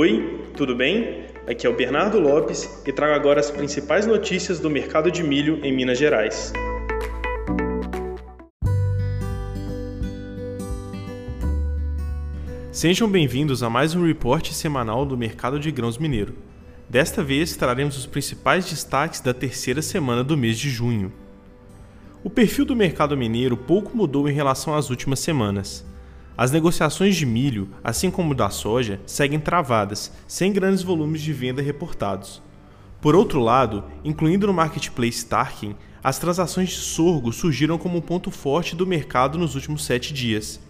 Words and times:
Oi, 0.00 0.44
tudo 0.56 0.76
bem? 0.76 1.24
Aqui 1.44 1.66
é 1.66 1.68
o 1.68 1.74
Bernardo 1.74 2.20
Lopes 2.20 2.84
e 2.86 2.92
trago 2.92 3.14
agora 3.14 3.40
as 3.40 3.50
principais 3.50 4.06
notícias 4.06 4.60
do 4.60 4.70
mercado 4.70 5.10
de 5.10 5.24
milho 5.24 5.58
em 5.64 5.74
Minas 5.74 5.98
Gerais. 5.98 6.52
Sejam 12.70 13.10
bem-vindos 13.10 13.60
a 13.64 13.68
mais 13.68 13.96
um 13.96 14.06
reporte 14.06 14.54
semanal 14.54 15.04
do 15.04 15.18
mercado 15.18 15.58
de 15.58 15.72
grãos 15.72 15.98
mineiro. 15.98 16.34
Desta 16.88 17.20
vez 17.20 17.56
traremos 17.56 17.98
os 17.98 18.06
principais 18.06 18.70
destaques 18.70 19.20
da 19.20 19.34
terceira 19.34 19.82
semana 19.82 20.22
do 20.22 20.36
mês 20.36 20.56
de 20.56 20.70
junho. 20.70 21.12
O 22.22 22.30
perfil 22.30 22.64
do 22.64 22.76
mercado 22.76 23.16
mineiro 23.16 23.56
pouco 23.56 23.96
mudou 23.96 24.28
em 24.28 24.32
relação 24.32 24.76
às 24.76 24.90
últimas 24.90 25.18
semanas. 25.18 25.84
As 26.38 26.52
negociações 26.52 27.16
de 27.16 27.26
milho, 27.26 27.68
assim 27.82 28.12
como 28.12 28.32
da 28.32 28.48
soja, 28.48 29.00
seguem 29.04 29.40
travadas, 29.40 30.12
sem 30.28 30.52
grandes 30.52 30.84
volumes 30.84 31.20
de 31.20 31.32
venda 31.32 31.60
reportados. 31.60 32.40
Por 33.00 33.16
outro 33.16 33.40
lado, 33.40 33.82
incluindo 34.04 34.46
no 34.46 34.52
marketplace 34.52 35.26
Tarkin, 35.26 35.74
as 36.00 36.16
transações 36.16 36.68
de 36.68 36.76
sorgo 36.76 37.32
surgiram 37.32 37.76
como 37.76 37.98
um 37.98 38.00
ponto 38.00 38.30
forte 38.30 38.76
do 38.76 38.86
mercado 38.86 39.36
nos 39.36 39.56
últimos 39.56 39.84
sete 39.84 40.14
dias. 40.14 40.60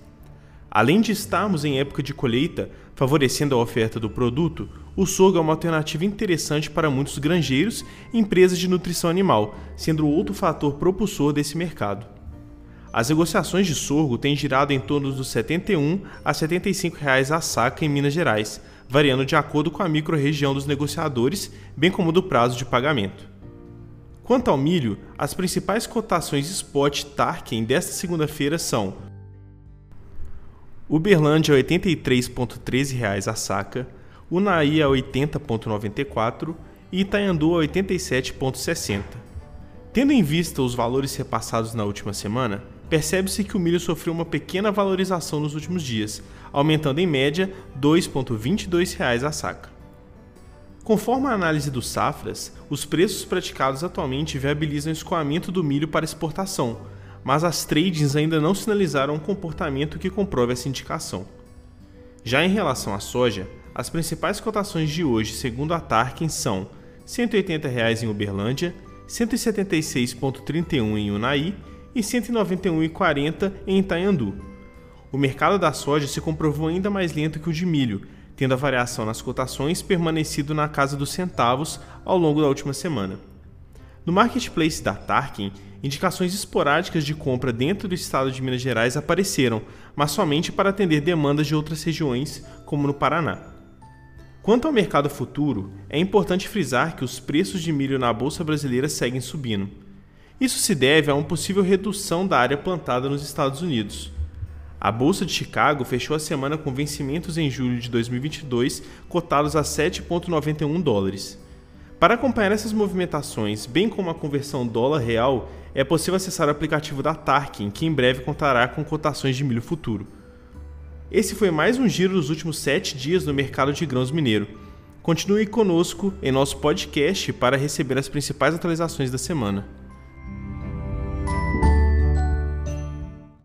Além 0.70 1.02
de 1.02 1.12
estarmos 1.12 1.66
em 1.66 1.78
época 1.78 2.02
de 2.02 2.14
colheita, 2.14 2.70
favorecendo 2.94 3.54
a 3.54 3.58
oferta 3.58 4.00
do 4.00 4.08
produto, 4.08 4.70
o 4.96 5.04
sorgo 5.04 5.36
é 5.36 5.40
uma 5.42 5.52
alternativa 5.52 6.02
interessante 6.02 6.70
para 6.70 6.88
muitos 6.88 7.18
granjeiros 7.18 7.84
e 8.10 8.18
empresas 8.18 8.58
de 8.58 8.68
nutrição 8.68 9.10
animal, 9.10 9.54
sendo 9.76 10.08
outro 10.08 10.32
fator 10.32 10.76
propulsor 10.76 11.34
desse 11.34 11.58
mercado. 11.58 12.17
As 12.92 13.08
negociações 13.08 13.66
de 13.66 13.74
sorgo 13.74 14.16
têm 14.16 14.34
girado 14.34 14.72
em 14.72 14.80
torno 14.80 15.12
dos 15.12 15.28
R$ 15.28 15.32
71 15.32 16.00
a 16.24 16.32
75 16.32 16.96
reais 16.96 17.30
a 17.30 17.40
saca 17.40 17.84
em 17.84 17.88
Minas 17.88 18.14
Gerais, 18.14 18.60
variando 18.88 19.26
de 19.26 19.36
acordo 19.36 19.70
com 19.70 19.82
a 19.82 19.88
microrregião 19.88 20.54
dos 20.54 20.66
negociadores, 20.66 21.52
bem 21.76 21.90
como 21.90 22.12
do 22.12 22.22
prazo 22.22 22.56
de 22.56 22.64
pagamento. 22.64 23.28
Quanto 24.24 24.50
ao 24.50 24.56
milho, 24.56 24.98
as 25.16 25.34
principais 25.34 25.86
cotações 25.86 26.50
spot 26.50 27.04
Tarkin 27.04 27.64
desta 27.64 27.92
segunda-feira 27.92 28.58
são 28.58 28.94
Uberlândia 30.88 31.54
R$ 31.54 31.62
83,13 31.62 33.28
a 33.28 33.34
saca, 33.34 33.86
Unaí 34.30 34.82
a 34.82 34.86
80,94 34.86 36.54
e 36.90 37.00
Itaiandu 37.00 37.58
a 37.58 37.62
87,60. 37.64 39.02
Tendo 39.92 40.12
em 40.12 40.22
vista 40.22 40.62
os 40.62 40.74
valores 40.74 41.14
repassados 41.16 41.74
na 41.74 41.84
última 41.84 42.12
semana, 42.12 42.62
percebe-se 42.88 43.44
que 43.44 43.56
o 43.56 43.60
milho 43.60 43.78
sofreu 43.78 44.12
uma 44.12 44.24
pequena 44.24 44.72
valorização 44.72 45.40
nos 45.40 45.54
últimos 45.54 45.82
dias, 45.82 46.22
aumentando 46.52 47.00
em 47.00 47.06
média 47.06 47.52
R$ 47.74 47.80
2,22 47.80 49.24
a 49.24 49.32
saca. 49.32 49.70
Conforme 50.82 51.26
a 51.26 51.32
análise 51.32 51.70
dos 51.70 51.86
safras, 51.86 52.52
os 52.70 52.86
preços 52.86 53.24
praticados 53.24 53.84
atualmente 53.84 54.38
viabilizam 54.38 54.90
o 54.90 54.96
escoamento 54.96 55.52
do 55.52 55.62
milho 55.62 55.86
para 55.86 56.04
exportação, 56.04 56.80
mas 57.22 57.44
as 57.44 57.66
tradings 57.66 58.16
ainda 58.16 58.40
não 58.40 58.54
sinalizaram 58.54 59.14
um 59.14 59.18
comportamento 59.18 59.98
que 59.98 60.08
comprove 60.08 60.54
essa 60.54 60.68
indicação. 60.68 61.26
Já 62.24 62.42
em 62.42 62.48
relação 62.48 62.94
à 62.94 63.00
soja, 63.00 63.46
as 63.74 63.90
principais 63.90 64.40
cotações 64.40 64.88
de 64.88 65.04
hoje, 65.04 65.34
segundo 65.34 65.74
a 65.74 65.80
Tarkin, 65.80 66.28
são 66.28 66.68
180 67.04 67.68
reais 67.68 68.02
em 68.02 68.08
Uberlândia, 68.08 68.74
R$ 69.02 69.08
176,31 69.08 70.98
em 70.98 71.10
Unai 71.10 71.54
e 71.98 72.00
R$ 72.00 72.06
191,40 72.06 73.52
em 73.66 73.78
Itaiandu. 73.80 74.32
O 75.10 75.18
mercado 75.18 75.58
da 75.58 75.72
soja 75.72 76.06
se 76.06 76.20
comprovou 76.20 76.68
ainda 76.68 76.88
mais 76.88 77.12
lento 77.12 77.40
que 77.40 77.48
o 77.48 77.52
de 77.52 77.66
milho, 77.66 78.02
tendo 78.36 78.54
a 78.54 78.56
variação 78.56 79.04
nas 79.04 79.20
cotações 79.20 79.82
permanecido 79.82 80.54
na 80.54 80.68
casa 80.68 80.96
dos 80.96 81.10
centavos 81.10 81.80
ao 82.04 82.16
longo 82.16 82.40
da 82.40 82.46
última 82.46 82.72
semana. 82.72 83.18
No 84.06 84.12
marketplace 84.12 84.80
da 84.80 84.94
Tarkin, 84.94 85.50
indicações 85.82 86.32
esporádicas 86.32 87.04
de 87.04 87.16
compra 87.16 87.52
dentro 87.52 87.88
do 87.88 87.96
estado 87.96 88.30
de 88.30 88.40
Minas 88.40 88.60
Gerais 88.60 88.96
apareceram, 88.96 89.60
mas 89.96 90.12
somente 90.12 90.52
para 90.52 90.70
atender 90.70 91.00
demandas 91.00 91.48
de 91.48 91.54
outras 91.56 91.82
regiões, 91.82 92.46
como 92.64 92.86
no 92.86 92.94
Paraná. 92.94 93.40
Quanto 94.40 94.68
ao 94.68 94.72
mercado 94.72 95.10
futuro, 95.10 95.72
é 95.90 95.98
importante 95.98 96.48
frisar 96.48 96.94
que 96.94 97.04
os 97.04 97.18
preços 97.18 97.60
de 97.60 97.72
milho 97.72 97.98
na 97.98 98.12
bolsa 98.12 98.44
brasileira 98.44 98.88
seguem 98.88 99.20
subindo. 99.20 99.87
Isso 100.40 100.58
se 100.60 100.72
deve 100.72 101.10
a 101.10 101.14
uma 101.14 101.24
possível 101.24 101.64
redução 101.64 102.24
da 102.24 102.38
área 102.38 102.56
plantada 102.56 103.08
nos 103.08 103.24
Estados 103.24 103.60
Unidos. 103.60 104.12
A 104.80 104.92
Bolsa 104.92 105.26
de 105.26 105.32
Chicago 105.32 105.84
fechou 105.84 106.14
a 106.14 106.20
semana 106.20 106.56
com 106.56 106.72
vencimentos 106.72 107.36
em 107.36 107.50
julho 107.50 107.80
de 107.80 107.90
2022 107.90 108.84
cotados 109.08 109.56
a 109.56 109.62
7,91 109.62 110.80
dólares. 110.80 111.36
Para 111.98 112.14
acompanhar 112.14 112.52
essas 112.52 112.72
movimentações, 112.72 113.66
bem 113.66 113.88
como 113.88 114.10
a 114.10 114.14
conversão 114.14 114.64
dólar-real, 114.64 115.50
é 115.74 115.82
possível 115.82 116.14
acessar 116.14 116.46
o 116.46 116.52
aplicativo 116.52 117.02
da 117.02 117.12
Tarkin, 117.12 117.70
que 117.70 117.84
em 117.84 117.92
breve 117.92 118.22
contará 118.22 118.68
com 118.68 118.84
cotações 118.84 119.36
de 119.36 119.42
milho 119.42 119.60
futuro. 119.60 120.06
Esse 121.10 121.34
foi 121.34 121.50
mais 121.50 121.78
um 121.78 121.88
giro 121.88 122.14
dos 122.14 122.30
últimos 122.30 122.58
sete 122.58 122.96
dias 122.96 123.26
no 123.26 123.34
mercado 123.34 123.72
de 123.72 123.84
grãos 123.84 124.12
mineiro. 124.12 124.46
Continue 125.02 125.46
conosco 125.46 126.14
em 126.22 126.30
nosso 126.30 126.58
podcast 126.58 127.32
para 127.32 127.56
receber 127.56 127.98
as 127.98 128.08
principais 128.08 128.54
atualizações 128.54 129.10
da 129.10 129.18
semana. 129.18 129.77